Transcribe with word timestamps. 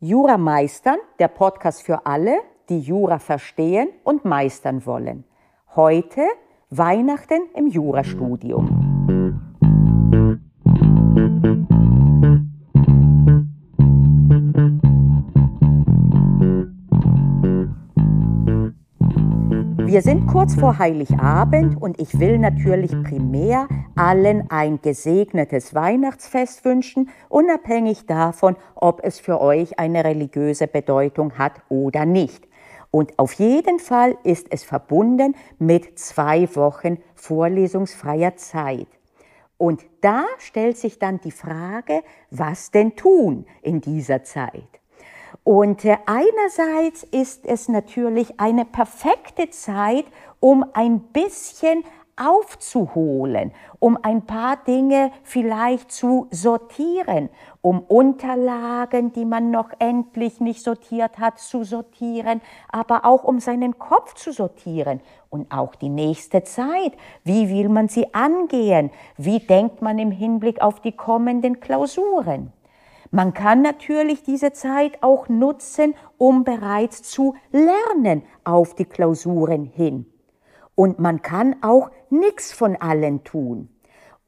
Jura 0.00 0.38
meistern, 0.38 0.98
der 1.18 1.26
Podcast 1.26 1.82
für 1.82 2.06
alle, 2.06 2.38
die 2.68 2.78
Jura 2.78 3.18
verstehen 3.18 3.88
und 4.04 4.24
meistern 4.24 4.86
wollen. 4.86 5.24
Heute 5.74 6.22
Weihnachten 6.70 7.40
im 7.56 7.66
Jurastudium. 7.66 9.47
Wir 19.88 20.02
sind 20.02 20.26
kurz 20.26 20.54
vor 20.54 20.78
Heiligabend 20.78 21.80
und 21.80 21.98
ich 21.98 22.20
will 22.20 22.38
natürlich 22.38 22.90
primär 23.04 23.66
allen 23.96 24.44
ein 24.50 24.82
gesegnetes 24.82 25.74
Weihnachtsfest 25.74 26.62
wünschen, 26.66 27.08
unabhängig 27.30 28.04
davon, 28.04 28.56
ob 28.74 29.02
es 29.02 29.18
für 29.18 29.40
euch 29.40 29.78
eine 29.78 30.04
religiöse 30.04 30.66
Bedeutung 30.66 31.38
hat 31.38 31.54
oder 31.70 32.04
nicht. 32.04 32.46
Und 32.90 33.18
auf 33.18 33.32
jeden 33.32 33.78
Fall 33.78 34.18
ist 34.24 34.48
es 34.50 34.62
verbunden 34.62 35.34
mit 35.58 35.98
zwei 35.98 36.54
Wochen 36.54 36.98
vorlesungsfreier 37.14 38.36
Zeit. 38.36 38.88
Und 39.56 39.86
da 40.02 40.26
stellt 40.36 40.76
sich 40.76 40.98
dann 40.98 41.18
die 41.22 41.30
Frage, 41.30 42.02
was 42.30 42.70
denn 42.70 42.94
tun 42.94 43.46
in 43.62 43.80
dieser 43.80 44.22
Zeit? 44.22 44.77
Und 45.44 45.84
äh, 45.84 45.96
einerseits 46.06 47.02
ist 47.04 47.46
es 47.46 47.68
natürlich 47.68 48.38
eine 48.38 48.64
perfekte 48.64 49.50
Zeit, 49.50 50.06
um 50.40 50.64
ein 50.74 51.00
bisschen 51.00 51.84
aufzuholen, 52.18 53.52
um 53.78 53.96
ein 54.02 54.26
paar 54.26 54.56
Dinge 54.56 55.12
vielleicht 55.22 55.92
zu 55.92 56.26
sortieren, 56.30 57.28
um 57.62 57.80
Unterlagen, 57.80 59.12
die 59.12 59.24
man 59.24 59.50
noch 59.50 59.70
endlich 59.78 60.40
nicht 60.40 60.62
sortiert 60.62 61.18
hat, 61.18 61.38
zu 61.38 61.64
sortieren, 61.64 62.40
aber 62.68 63.04
auch 63.04 63.24
um 63.24 63.40
seinen 63.40 63.78
Kopf 63.78 64.14
zu 64.14 64.32
sortieren 64.32 65.00
und 65.30 65.50
auch 65.52 65.74
die 65.74 65.88
nächste 65.88 66.42
Zeit. 66.42 66.92
Wie 67.24 67.48
will 67.48 67.68
man 67.68 67.88
sie 67.88 68.12
angehen? 68.14 68.90
Wie 69.16 69.38
denkt 69.38 69.82
man 69.82 69.98
im 69.98 70.10
Hinblick 70.10 70.60
auf 70.60 70.80
die 70.80 70.92
kommenden 70.92 71.60
Klausuren? 71.60 72.52
Man 73.10 73.32
kann 73.32 73.62
natürlich 73.62 74.22
diese 74.22 74.52
Zeit 74.52 75.02
auch 75.02 75.28
nutzen, 75.28 75.94
um 76.18 76.44
bereits 76.44 77.02
zu 77.02 77.34
lernen 77.50 78.22
auf 78.44 78.74
die 78.74 78.84
Klausuren 78.84 79.64
hin. 79.64 80.06
Und 80.74 80.98
man 80.98 81.22
kann 81.22 81.56
auch 81.62 81.90
nichts 82.10 82.52
von 82.52 82.76
allen 82.76 83.24
tun. 83.24 83.68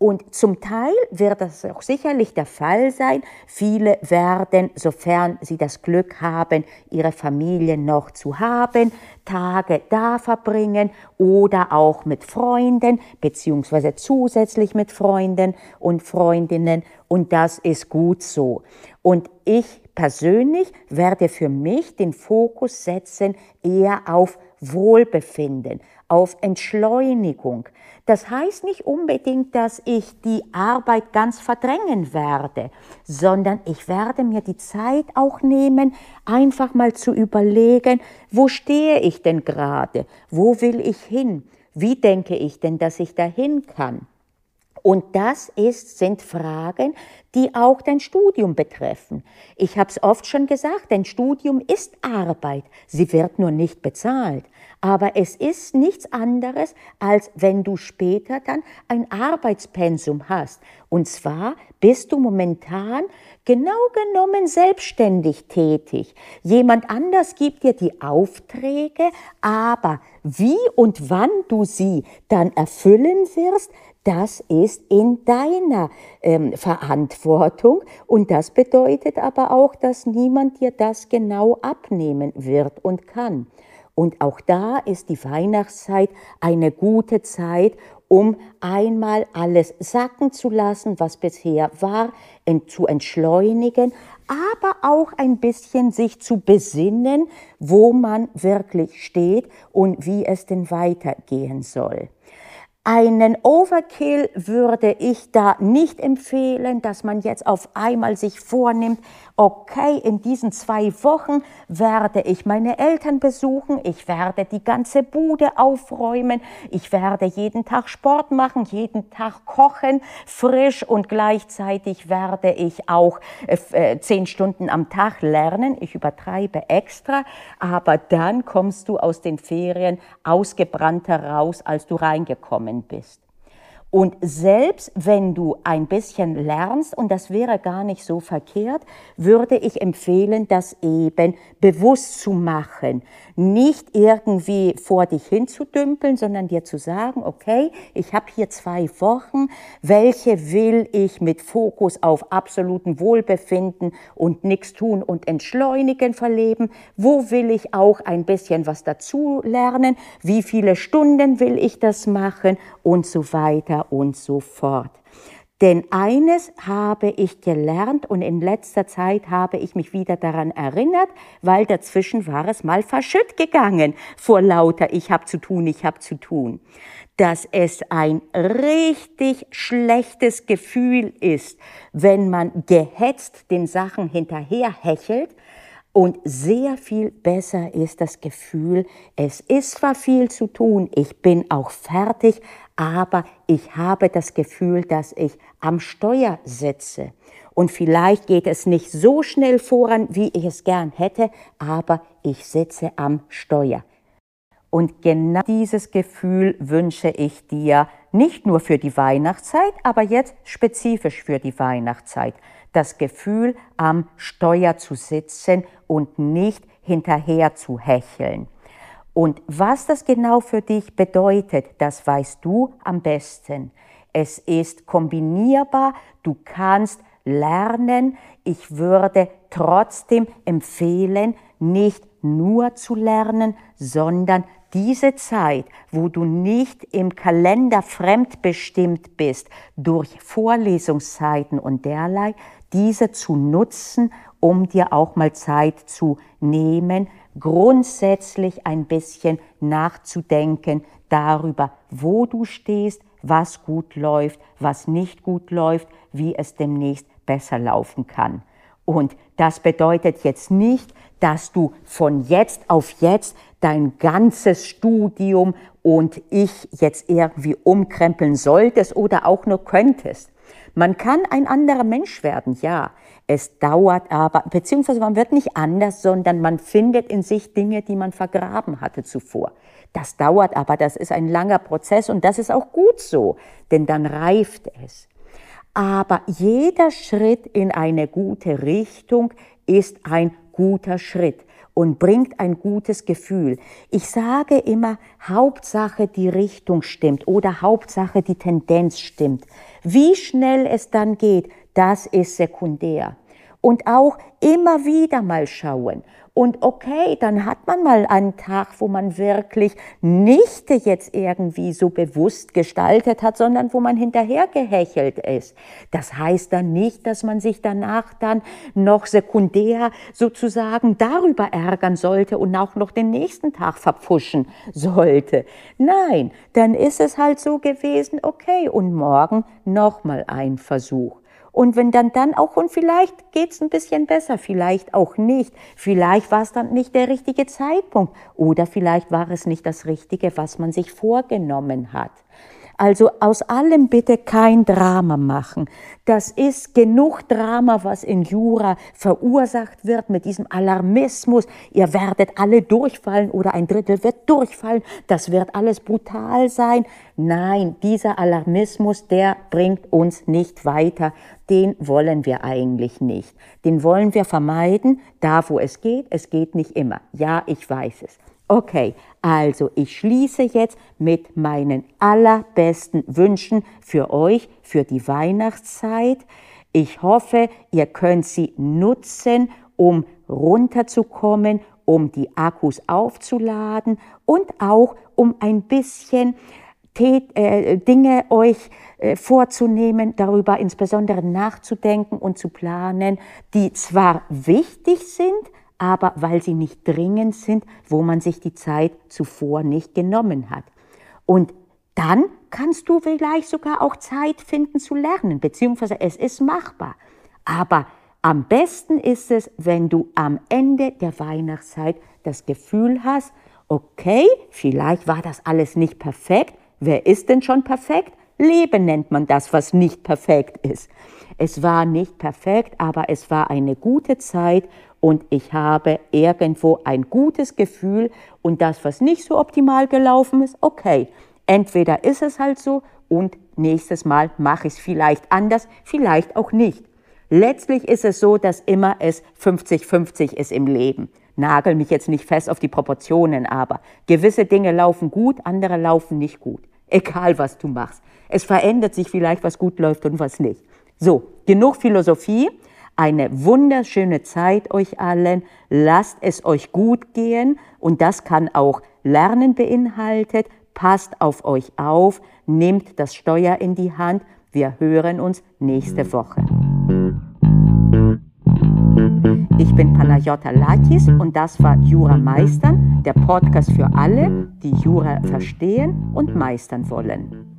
Und 0.03 0.35
zum 0.35 0.63
Teil 0.63 0.95
wird 1.11 1.43
das 1.43 1.63
auch 1.67 1.83
sicherlich 1.83 2.33
der 2.33 2.47
Fall 2.47 2.91
sein. 2.91 3.23
Viele 3.47 3.99
werden, 4.01 4.71
sofern 4.75 5.37
sie 5.43 5.59
das 5.59 5.83
Glück 5.83 6.23
haben, 6.23 6.65
ihre 6.89 7.13
Familie 7.13 7.77
noch 7.77 8.11
zu 8.11 8.41
haben, 8.41 8.93
Tage 9.27 9.83
da 9.91 10.17
verbringen 10.17 10.89
oder 11.19 11.71
auch 11.73 12.07
mit 12.07 12.25
Freunden, 12.25 12.99
beziehungsweise 13.21 13.95
zusätzlich 13.95 14.75
mit 14.75 14.91
Freunden 14.91 15.55
und 15.79 16.03
Freundinnen. 16.03 16.83
Und 17.07 17.35
das 17.35 17.59
ist 17.59 17.91
gut 17.91 18.23
so. 18.23 18.63
Und 19.03 19.29
ich 19.45 19.83
persönlich 19.95 20.73
werde 20.89 21.29
für 21.29 21.51
mich 21.51 21.97
den 21.97 22.15
Fokus 22.15 22.85
setzen 22.85 23.35
eher 23.63 24.01
auf 24.07 24.39
Wohlbefinden, 24.61 25.83
auf 26.11 26.37
Entschleunigung. 26.41 27.69
Das 28.05 28.29
heißt 28.29 28.65
nicht 28.65 28.87
unbedingt, 28.87 29.55
dass 29.55 29.81
ich 29.85 30.21
die 30.23 30.43
Arbeit 30.53 31.13
ganz 31.13 31.39
verdrängen 31.39 32.13
werde, 32.13 32.71
sondern 33.05 33.61
ich 33.65 33.87
werde 33.87 34.25
mir 34.25 34.41
die 34.41 34.57
Zeit 34.57 35.07
auch 35.15 35.43
nehmen, 35.43 35.95
einfach 36.25 36.75
mal 36.75 36.93
zu 36.93 37.13
überlegen, 37.13 38.01
wo 38.31 38.49
stehe 38.49 39.01
ich 39.01 39.23
denn 39.23 39.45
gerade? 39.45 40.07
Wo 40.29 40.61
will 40.61 40.81
ich 40.81 41.01
hin? 41.01 41.45
Wie 41.75 41.95
denke 41.95 42.35
ich 42.35 42.59
denn, 42.59 42.79
dass 42.79 42.99
ich 42.99 43.15
dahin 43.15 43.67
kann? 43.67 44.07
Und 44.83 45.15
das 45.15 45.51
ist, 45.57 45.99
sind 45.99 46.23
Fragen, 46.23 46.95
die 47.35 47.55
auch 47.55 47.83
dein 47.83 48.01
Studium 48.01 48.55
betreffen. 48.55 49.23
Ich 49.57 49.79
habe 49.79 49.91
es 49.91 50.03
oft 50.03 50.27
schon 50.27 50.47
gesagt, 50.47 50.87
dein 50.89 51.05
Studium 51.05 51.61
ist 51.61 51.95
Arbeit. 52.03 52.65
Sie 52.87 53.13
wird 53.13 53.39
nur 53.39 53.51
nicht 53.51 53.83
bezahlt. 53.83 54.45
Aber 54.83 55.15
es 55.15 55.37
ist 55.37 55.75
nichts 55.75 56.11
anderes, 56.11 56.75
als 56.99 57.31
wenn 57.35 57.63
du 57.65 57.77
später 57.77 58.41
dann 58.41 58.63
ein 58.89 59.11
Arbeitspensum 59.11 60.29
hast. 60.29 60.63
Und 60.89 61.07
zwar 61.07 61.57
bist 61.81 62.13
du 62.13 62.19
momentan 62.19 63.05
genau 63.45 63.71
genommen 63.93 64.47
selbstständig 64.47 65.47
tätig. 65.49 66.15
Jemand 66.43 66.89
anders 66.89 67.35
gibt 67.35 67.63
dir 67.63 67.75
die 67.75 68.01
Aufträge, 68.01 69.11
aber 69.43 70.01
wie 70.23 70.59
und 70.77 71.11
wann 71.11 71.31
du 71.49 71.65
sie 71.65 72.05
dann 72.29 72.53
erfüllen 72.55 73.27
wirst, 73.35 73.71
das 74.05 74.41
ist 74.49 74.83
in 74.89 75.27
deiner 75.27 75.91
ähm, 76.23 76.55
Verantwortung 76.55 77.83
und 78.07 78.31
das 78.31 78.51
bedeutet 78.51 79.19
aber 79.19 79.51
auch, 79.51 79.75
dass 79.75 80.07
niemand 80.07 80.61
dir 80.61 80.71
das 80.71 81.11
genau 81.11 81.59
abnehmen 81.61 82.33
wird 82.35 82.83
und 82.83 83.07
kann. 83.07 83.47
Und 83.95 84.21
auch 84.21 84.41
da 84.41 84.79
ist 84.79 85.09
die 85.09 85.23
Weihnachtszeit 85.23 86.11
eine 86.41 86.71
gute 86.71 87.23
Zeit, 87.23 87.75
um 88.09 88.37
einmal 88.61 89.27
alles 89.33 89.75
sacken 89.79 90.33
zu 90.33 90.51
lassen, 90.51 90.99
was 90.99 91.17
bisher 91.17 91.71
war, 91.81 92.13
zu 92.67 92.87
entschleunigen, 92.87 93.93
aber 94.27 94.77
auch 94.83 95.13
ein 95.17 95.39
bisschen 95.39 95.93
sich 95.93 96.21
zu 96.21 96.41
besinnen, 96.41 97.29
wo 97.61 97.93
man 97.93 98.29
wirklich 98.35 99.05
steht 99.05 99.49
und 99.71 100.07
wie 100.07 100.25
es 100.25 100.47
denn 100.47 100.71
weitergehen 100.73 101.63
soll. 101.63 102.09
Einen 102.83 103.37
Overkill 103.43 104.31
würde 104.35 104.93
ich 104.93 105.33
da 105.33 105.55
nicht 105.59 106.01
empfehlen, 106.01 106.81
dass 106.81 107.05
man 107.05 107.21
jetzt 107.21 107.47
auf 107.47 107.69
einmal 107.75 108.17
sich 108.17 108.41
vornimmt, 108.41 109.01
okay, 109.37 109.99
in 109.99 110.23
diesen 110.23 110.51
zwei 110.51 110.91
Wochen 111.03 111.43
werde 111.69 112.23
ich 112.23 112.47
meine 112.47 112.79
Eltern 112.79 113.21
besuchen, 113.21 113.81
ich 113.85 114.09
werde 114.09 114.47
die 114.47 114.65
ganze 114.65 115.03
Bude 115.03 115.59
aufräumen, 115.59 116.41
ich 116.71 116.91
werde 116.91 117.27
jeden 117.27 117.67
Tag 117.67 117.91
Sport 117.91 118.31
machen, 118.31 118.65
jeden 118.65 119.11
Tag 119.11 119.45
kochen, 119.45 120.01
frisch 120.25 120.83
und 120.83 121.11
gleichzeitig 121.11 122.09
werde 122.09 122.53
ich 122.53 122.89
auch 122.89 123.21
äh, 123.47 123.99
zehn 123.99 124.25
Stunden 124.25 124.71
am 124.71 124.89
Tag 124.89 125.21
lernen. 125.21 125.77
Ich 125.81 125.95
übertreibe 125.95 126.71
extra, 126.71 127.25
aber 127.59 127.99
dann 127.99 128.47
kommst 128.47 128.89
du 128.89 128.99
aus 128.99 129.21
den 129.21 129.37
Ferien 129.37 129.99
ausgebrannter 130.25 131.23
raus, 131.25 131.61
als 131.61 131.87
du 131.87 131.97
reingekommen 131.97 132.70
Samenpest. 132.71 133.30
Und 133.91 134.17
selbst 134.21 134.93
wenn 134.95 135.35
du 135.35 135.57
ein 135.65 135.87
bisschen 135.87 136.37
lernst, 136.37 136.97
und 136.97 137.11
das 137.11 137.31
wäre 137.31 137.59
gar 137.59 137.83
nicht 137.83 138.05
so 138.05 138.21
verkehrt, 138.21 138.83
würde 139.17 139.57
ich 139.57 139.83
empfehlen, 139.83 140.47
das 140.47 140.77
eben 140.81 141.35
bewusst 141.61 142.21
zu 142.21 142.33
machen. 142.33 143.03
Nicht 143.35 143.89
irgendwie 143.97 144.77
vor 144.81 145.07
dich 145.07 145.27
hinzudümpeln, 145.27 146.17
sondern 146.17 146.47
dir 146.47 146.63
zu 146.63 146.79
sagen, 146.79 147.25
okay, 147.25 147.73
ich 147.93 148.13
habe 148.13 148.27
hier 148.33 148.49
zwei 148.49 148.89
Wochen, 149.01 149.49
welche 149.83 150.53
will 150.53 150.89
ich 150.93 151.21
mit 151.21 151.43
Fokus 151.43 152.01
auf 152.01 152.31
absoluten 152.31 153.01
Wohlbefinden 153.01 153.93
und 154.15 154.45
nichts 154.45 154.73
tun 154.73 155.03
und 155.03 155.27
entschleunigen 155.27 156.15
verleben? 156.15 156.71
Wo 156.97 157.33
will 157.33 157.51
ich 157.51 157.75
auch 157.75 158.01
ein 158.01 158.25
bisschen 158.25 158.67
was 158.67 158.85
dazu 158.85 159.41
lernen? 159.45 159.97
Wie 160.23 160.45
viele 160.45 160.77
Stunden 160.77 161.41
will 161.41 161.59
ich 161.59 161.81
das 161.81 162.07
machen? 162.07 162.57
Und 162.85 163.05
so 163.05 163.33
weiter 163.33 163.80
und 163.89 164.17
so 164.17 164.41
fort. 164.41 164.91
Denn 165.61 165.85
eines 165.91 166.53
habe 166.67 167.11
ich 167.11 167.43
gelernt 167.43 168.09
und 168.09 168.23
in 168.23 168.41
letzter 168.41 168.87
Zeit 168.87 169.29
habe 169.29 169.59
ich 169.59 169.75
mich 169.75 169.93
wieder 169.93 170.17
daran 170.17 170.53
erinnert, 170.53 171.11
weil 171.43 171.67
dazwischen 171.67 172.27
war 172.27 172.49
es 172.49 172.65
mal 172.65 172.83
verschütt 172.83 173.37
gegangen 173.37 173.95
vor 174.17 174.41
lauter 174.41 174.93
ich 174.95 175.11
habe 175.11 175.27
zu 175.27 175.37
tun, 175.37 175.67
ich 175.67 175.85
habe 175.85 175.99
zu 175.99 176.15
tun, 176.15 176.61
dass 177.19 177.47
es 177.53 177.83
ein 177.91 178.23
richtig 178.35 179.47
schlechtes 179.51 180.47
Gefühl 180.47 181.13
ist, 181.21 181.59
wenn 181.93 182.31
man 182.31 182.65
gehetzt 182.67 183.51
den 183.51 183.67
Sachen 183.67 184.09
hinterherhechelt, 184.09 185.37
und 185.93 186.19
sehr 186.25 186.77
viel 186.77 187.11
besser 187.11 187.75
ist 187.75 188.01
das 188.01 188.21
Gefühl, 188.21 188.87
es 189.17 189.41
ist 189.41 189.73
zwar 189.73 189.95
viel 189.97 190.31
zu 190.31 190.47
tun, 190.47 190.89
ich 190.95 191.21
bin 191.21 191.51
auch 191.51 191.71
fertig, 191.71 192.41
aber 192.77 193.25
ich 193.49 193.75
habe 193.75 194.09
das 194.09 194.35
Gefühl, 194.35 194.83
dass 194.83 195.13
ich 195.17 195.37
am 195.59 195.81
Steuer 195.81 196.39
sitze. 196.45 197.13
Und 197.55 197.73
vielleicht 197.73 198.29
geht 198.29 198.47
es 198.47 198.67
nicht 198.67 198.91
so 198.93 199.23
schnell 199.23 199.59
voran, 199.59 200.07
wie 200.11 200.29
ich 200.29 200.45
es 200.45 200.63
gern 200.63 200.93
hätte, 200.95 201.31
aber 201.59 202.03
ich 202.23 202.47
sitze 202.47 202.93
am 202.97 203.21
Steuer. 203.29 203.85
Und 204.71 205.03
genau 205.03 205.41
dieses 205.49 205.91
Gefühl 205.91 206.55
wünsche 206.61 207.09
ich 207.09 207.49
dir 207.49 207.89
nicht 208.13 208.47
nur 208.47 208.61
für 208.61 208.79
die 208.79 208.97
Weihnachtszeit, 208.97 209.75
aber 209.83 210.03
jetzt 210.03 210.37
spezifisch 210.45 211.25
für 211.25 211.41
die 211.41 211.59
Weihnachtszeit. 211.59 212.35
das 212.73 212.99
Gefühl, 212.99 213.57
am 213.77 214.09
Steuer 214.17 214.77
zu 214.77 214.95
sitzen 214.95 215.65
und 215.91 216.21
nicht 216.21 216.65
hinterher 216.83 217.57
zu 217.57 217.81
hecheln. 217.81 218.47
Und 219.13 219.43
was 219.49 219.87
das 219.87 220.05
genau 220.05 220.39
für 220.39 220.63
dich 220.63 220.95
bedeutet, 220.95 221.67
das 221.79 222.07
weißt 222.07 222.45
du 222.45 222.75
am 222.85 223.01
besten. 223.01 223.73
Es 224.13 224.39
ist 224.39 224.87
kombinierbar, 224.87 225.95
du 226.23 226.37
kannst 226.45 227.01
lernen. 227.25 228.17
Ich 228.45 228.77
würde 228.77 229.29
trotzdem 229.51 230.29
empfehlen, 230.45 231.35
nicht 231.59 232.07
nur 232.23 232.77
zu 232.77 232.95
lernen, 232.95 233.57
sondern 233.75 234.45
diese 234.73 235.17
Zeit, 235.17 235.65
wo 235.91 236.09
du 236.09 236.25
nicht 236.25 236.85
im 236.85 237.17
Kalender 237.17 237.83
fremdbestimmt 237.83 239.17
bist 239.17 239.51
durch 239.77 240.21
Vorlesungszeiten 240.21 241.59
und 241.59 241.85
derlei, 241.85 242.37
diese 242.73 243.11
zu 243.11 243.35
nutzen, 243.35 244.13
um 244.41 244.69
dir 244.69 244.93
auch 244.93 245.17
mal 245.17 245.33
Zeit 245.33 245.79
zu 245.79 246.19
nehmen, 246.41 247.09
grundsätzlich 247.39 248.67
ein 248.67 248.87
bisschen 248.87 249.39
nachzudenken 249.61 250.85
darüber, 251.09 251.73
wo 251.91 252.27
du 252.27 252.45
stehst, 252.45 253.03
was 253.23 253.63
gut 253.65 253.97
läuft, 253.97 254.41
was 254.59 254.89
nicht 254.89 255.23
gut 255.23 255.51
läuft, 255.51 255.89
wie 256.13 256.35
es 256.35 256.55
demnächst 256.55 257.07
besser 257.27 257.59
laufen 257.59 258.07
kann. 258.07 258.43
Und 258.85 259.17
das 259.37 259.61
bedeutet 259.61 260.25
jetzt 260.25 260.51
nicht, 260.51 260.93
dass 261.21 261.53
du 261.53 261.73
von 261.85 262.23
jetzt 262.23 262.69
auf 262.69 262.91
jetzt 263.01 263.37
dein 263.61 263.93
ganzes 263.99 264.67
Studium 264.67 265.55
und 265.83 266.21
ich 266.31 266.69
jetzt 266.73 267.09
irgendwie 267.09 267.57
umkrempeln 267.63 268.35
solltest 268.35 268.97
oder 268.97 269.27
auch 269.27 269.47
nur 269.47 269.65
könntest. 269.65 270.31
Man 270.75 270.97
kann 270.97 271.21
ein 271.31 271.47
anderer 271.47 271.85
Mensch 271.85 272.23
werden, 272.23 272.57
ja. 272.61 272.91
Es 273.27 273.59
dauert 273.59 274.11
aber, 274.11 274.45
beziehungsweise 274.51 275.01
man 275.01 275.17
wird 275.17 275.33
nicht 275.33 275.57
anders, 275.57 276.03
sondern 276.03 276.41
man 276.41 276.59
findet 276.59 277.11
in 277.11 277.23
sich 277.23 277.55
Dinge, 277.55 277.83
die 277.83 277.97
man 277.97 278.13
vergraben 278.13 278.81
hatte 278.81 279.03
zuvor. 279.03 279.53
Das 279.93 280.17
dauert 280.17 280.57
aber, 280.57 280.77
das 280.77 280.97
ist 280.97 281.13
ein 281.13 281.29
langer 281.29 281.59
Prozess 281.59 282.11
und 282.11 282.25
das 282.25 282.39
ist 282.39 282.51
auch 282.51 282.73
gut 282.73 283.01
so, 283.01 283.37
denn 283.71 283.87
dann 283.87 284.07
reift 284.07 284.69
es. 284.85 285.09
Aber 285.75 286.23
jeder 286.27 286.91
Schritt 286.91 287.47
in 287.47 287.71
eine 287.71 288.09
gute 288.09 288.63
Richtung 288.63 289.33
ist 289.67 289.99
ein 290.05 290.37
guter 290.53 290.99
Schritt 290.99 291.45
und 291.81 291.99
bringt 291.99 292.39
ein 292.39 292.61
gutes 292.61 293.07
Gefühl. 293.07 293.57
Ich 293.91 294.07
sage 294.07 294.59
immer, 294.59 294.99
Hauptsache 295.27 296.09
die 296.09 296.29
Richtung 296.29 296.83
stimmt 296.83 297.27
oder 297.27 297.63
Hauptsache 297.63 298.21
die 298.21 298.35
Tendenz 298.35 299.01
stimmt. 299.01 299.47
Wie 299.83 300.15
schnell 300.15 300.67
es 300.67 300.91
dann 300.91 301.17
geht, 301.17 301.49
das 301.73 302.05
ist 302.05 302.37
sekundär. 302.37 303.17
Und 303.61 303.87
auch 303.87 304.19
immer 304.41 304.85
wieder 304.85 305.23
mal 305.23 305.47
schauen. 305.47 306.03
Und 306.33 306.63
okay, 306.63 307.19
dann 307.21 307.45
hat 307.45 307.67
man 307.67 307.83
mal 307.83 308.07
einen 308.07 308.37
Tag, 308.37 308.69
wo 308.79 308.89
man 308.89 309.19
wirklich 309.19 309.77
nicht 310.01 310.71
jetzt 310.71 311.15
irgendwie 311.15 311.73
so 311.73 311.91
bewusst 311.91 312.55
gestaltet 312.55 313.23
hat, 313.23 313.37
sondern 313.37 313.73
wo 313.75 313.81
man 313.81 313.97
hinterher 313.97 314.47
gehechelt 314.47 315.19
ist. 315.19 315.57
Das 315.91 316.17
heißt 316.17 316.53
dann 316.53 316.73
nicht, 316.73 317.07
dass 317.07 317.25
man 317.25 317.41
sich 317.41 317.63
danach 317.63 318.15
dann 318.15 318.43
noch 318.75 319.07
sekundär 319.07 319.91
sozusagen 320.13 320.97
darüber 320.99 321.49
ärgern 321.53 321.97
sollte 321.97 322.39
und 322.39 322.55
auch 322.55 322.77
noch 322.77 322.93
den 322.93 323.11
nächsten 323.11 323.53
Tag 323.53 323.79
verpfuschen 323.79 324.49
sollte. 324.73 325.45
Nein, 325.79 326.31
dann 326.53 326.75
ist 326.75 327.01
es 327.01 327.19
halt 327.19 327.41
so 327.41 327.59
gewesen, 327.59 328.21
okay, 328.23 328.69
und 328.69 328.95
morgen 328.95 329.45
nochmal 329.65 330.25
ein 330.29 330.59
Versuch. 330.59 331.20
Und 331.53 331.77
wenn 331.77 331.91
dann 331.91 332.13
dann 332.13 332.35
auch, 332.35 332.57
und 332.57 332.71
vielleicht 332.71 333.33
geht's 333.33 333.61
ein 333.61 333.71
bisschen 333.71 334.07
besser, 334.07 334.39
vielleicht 334.39 334.95
auch 334.95 335.17
nicht, 335.17 335.53
vielleicht 335.77 336.31
war 336.31 336.43
es 336.43 336.53
dann 336.53 336.73
nicht 336.73 336.95
der 336.95 337.09
richtige 337.09 337.47
Zeitpunkt 337.47 338.15
oder 338.37 338.67
vielleicht 338.67 339.11
war 339.11 339.31
es 339.31 339.47
nicht 339.47 339.67
das 339.67 339.87
Richtige, 339.87 340.37
was 340.37 340.59
man 340.59 340.73
sich 340.73 340.93
vorgenommen 340.93 341.93
hat. 341.93 342.13
Also 342.81 343.11
aus 343.21 343.43
allem 343.43 343.89
bitte 343.89 344.17
kein 344.17 344.65
Drama 344.65 345.19
machen. 345.19 345.69
Das 346.07 346.31
ist 346.31 346.75
genug 346.75 347.29
Drama, 347.29 347.81
was 347.85 348.03
in 348.03 348.23
Jura 348.23 348.79
verursacht 348.95 349.85
wird 349.85 350.09
mit 350.09 350.25
diesem 350.25 350.47
Alarmismus. 350.49 351.47
Ihr 351.73 351.93
werdet 351.93 352.39
alle 352.39 352.63
durchfallen 352.63 353.31
oder 353.33 353.53
ein 353.53 353.67
Drittel 353.67 354.03
wird 354.03 354.31
durchfallen. 354.31 354.83
Das 355.09 355.31
wird 355.31 355.55
alles 355.55 355.81
brutal 355.81 356.49
sein. 356.49 356.87
Nein, 357.17 357.77
dieser 357.83 358.19
Alarmismus, 358.19 359.07
der 359.09 359.37
bringt 359.51 359.93
uns 359.93 360.27
nicht 360.27 360.65
weiter. 360.65 361.13
Den 361.51 361.77
wollen 361.81 362.25
wir 362.25 362.45
eigentlich 362.45 363.03
nicht. 363.03 363.37
Den 363.67 363.83
wollen 363.83 364.15
wir 364.15 364.25
vermeiden, 364.25 365.01
da 365.21 365.47
wo 365.51 365.59
es 365.59 365.83
geht. 365.83 366.07
Es 366.09 366.31
geht 366.31 366.55
nicht 366.55 366.71
immer. 366.71 367.03
Ja, 367.13 367.43
ich 367.45 367.69
weiß 367.69 368.05
es. 368.05 368.19
Okay, 368.51 368.97
also 369.23 369.71
ich 369.77 369.97
schließe 369.97 370.43
jetzt 370.43 370.77
mit 370.99 371.37
meinen 371.37 371.85
allerbesten 372.01 373.05
Wünschen 373.07 373.63
für 373.81 374.13
euch 374.13 374.49
für 374.61 374.83
die 374.83 375.07
Weihnachtszeit. 375.07 376.19
Ich 376.73 377.01
hoffe, 377.01 377.49
ihr 377.71 377.87
könnt 377.87 378.27
sie 378.27 378.53
nutzen, 378.57 379.53
um 379.77 380.05
runterzukommen, 380.29 381.61
um 381.85 382.11
die 382.11 382.37
Akkus 382.37 382.83
aufzuladen 382.89 384.01
und 384.25 384.51
auch 384.59 384.97
um 385.15 385.37
ein 385.39 385.63
bisschen 385.63 386.35
äh, 386.99 387.77
Dinge 387.77 388.25
euch 388.31 388.69
äh, 388.99 389.15
vorzunehmen, 389.15 390.17
darüber 390.17 390.59
insbesondere 390.59 391.25
nachzudenken 391.25 392.19
und 392.19 392.37
zu 392.37 392.49
planen, 392.49 393.21
die 393.55 393.73
zwar 393.75 394.23
wichtig 394.29 395.07
sind, 395.07 395.53
aber 395.81 396.13
weil 396.15 396.43
sie 396.43 396.53
nicht 396.53 396.87
dringend 396.87 397.35
sind, 397.35 397.65
wo 397.89 398.03
man 398.03 398.21
sich 398.21 398.39
die 398.39 398.53
Zeit 398.53 398.93
zuvor 399.09 399.63
nicht 399.63 399.95
genommen 399.95 400.51
hat. 400.51 400.65
Und 401.25 401.55
dann 401.95 402.27
kannst 402.51 402.89
du 402.89 403.01
vielleicht 403.01 403.49
sogar 403.49 403.81
auch 403.81 403.97
Zeit 403.97 404.43
finden 404.43 404.79
zu 404.79 404.95
lernen, 404.95 405.41
beziehungsweise 405.41 405.99
es 406.01 406.17
ist 406.17 406.41
machbar. 406.41 406.97
Aber 407.47 407.87
am 408.21 408.45
besten 408.45 408.99
ist 408.99 409.31
es, 409.31 409.51
wenn 409.57 409.89
du 409.89 410.11
am 410.15 410.39
Ende 410.51 410.93
der 410.93 411.19
Weihnachtszeit 411.19 411.97
das 412.25 412.45
Gefühl 412.45 413.03
hast, 413.03 413.33
okay, 413.69 414.27
vielleicht 414.51 415.09
war 415.09 415.23
das 415.23 415.47
alles 415.47 415.77
nicht 415.77 415.99
perfekt. 415.99 416.55
Wer 416.79 417.07
ist 417.07 417.31
denn 417.31 417.41
schon 417.41 417.65
perfekt? 417.65 418.13
Leben 418.37 418.85
nennt 418.85 419.11
man 419.11 419.27
das, 419.27 419.53
was 419.55 419.73
nicht 419.73 420.03
perfekt 420.03 420.67
ist. 420.67 420.91
Es 421.39 421.63
war 421.63 421.87
nicht 421.87 422.19
perfekt, 422.19 422.75
aber 422.79 423.09
es 423.09 423.31
war 423.31 423.51
eine 423.51 423.77
gute 423.77 424.19
Zeit 424.19 424.69
und 425.01 425.25
ich 425.31 425.53
habe 425.53 425.99
irgendwo 426.11 426.79
ein 426.85 427.09
gutes 427.09 427.57
Gefühl 427.57 428.11
und 428.43 428.61
das, 428.61 428.85
was 428.85 429.01
nicht 429.01 429.25
so 429.25 429.39
optimal 429.39 429.89
gelaufen 429.89 430.43
ist, 430.43 430.57
okay, 430.61 431.09
entweder 431.47 432.05
ist 432.05 432.23
es 432.23 432.39
halt 432.39 432.59
so 432.59 432.83
und 433.09 433.37
nächstes 433.57 434.05
Mal 434.05 434.31
mache 434.39 434.69
ich 434.69 434.75
es 434.75 434.79
vielleicht 434.79 435.25
anders, 435.31 435.69
vielleicht 435.85 436.37
auch 436.37 436.53
nicht. 436.53 436.85
Letztlich 437.31 437.89
ist 437.89 438.05
es 438.05 438.21
so, 438.21 438.39
dass 438.39 438.61
immer 438.61 438.97
es 438.99 439.23
50-50 439.41 440.35
ist 440.35 440.53
im 440.53 440.67
Leben. 440.67 441.09
Nagel 441.37 441.75
mich 441.75 441.91
jetzt 441.91 442.09
nicht 442.09 442.25
fest 442.25 442.51
auf 442.51 442.59
die 442.59 442.69
Proportionen, 442.69 443.47
aber 443.47 443.81
gewisse 444.07 444.45
Dinge 444.45 444.73
laufen 444.73 445.11
gut, 445.11 445.37
andere 445.45 445.77
laufen 445.77 446.19
nicht 446.19 446.41
gut. 446.41 446.61
Egal, 446.89 447.39
was 447.39 447.57
du 447.57 447.69
machst. 447.69 448.03
Es 448.29 448.45
verändert 448.45 448.95
sich 448.95 449.09
vielleicht, 449.09 449.43
was 449.45 449.59
gut 449.59 449.79
läuft 449.79 450.05
und 450.05 450.19
was 450.19 450.41
nicht. 450.41 450.63
So, 450.99 451.23
genug 451.47 451.77
Philosophie. 451.77 452.51
Eine 453.01 453.31
wunderschöne 453.47 454.25
Zeit 454.25 454.75
euch 454.75 455.01
allen. 455.01 455.43
Lasst 455.71 456.19
es 456.21 456.45
euch 456.45 456.71
gut 456.71 457.15
gehen 457.15 457.59
und 457.79 458.03
das 458.03 458.25
kann 458.25 458.51
auch 458.53 458.83
Lernen 459.03 459.55
beinhaltet. 459.55 460.49
Passt 460.75 461.19
auf 461.19 461.47
euch 461.47 461.73
auf, 461.79 462.21
nehmt 462.45 463.01
das 463.01 463.15
Steuer 463.15 463.59
in 463.63 463.75
die 463.75 463.91
Hand. 463.91 464.23
Wir 464.53 464.75
hören 464.81 465.19
uns 465.19 465.43
nächste 465.61 466.13
Woche. 466.13 466.45
Ich 469.57 469.75
bin 469.75 469.95
Panayota 469.95 470.51
Lakis 470.51 471.09
und 471.09 471.35
das 471.35 471.63
war 471.63 471.79
Jura 471.79 472.19
Meistern, 472.19 473.03
der 473.03 473.15
Podcast 473.15 473.73
für 473.73 473.89
alle, 473.95 474.53
die 474.63 474.73
Jura 474.73 475.23
verstehen 475.23 476.11
und 476.13 476.37
meistern 476.37 476.91
wollen. 476.91 477.50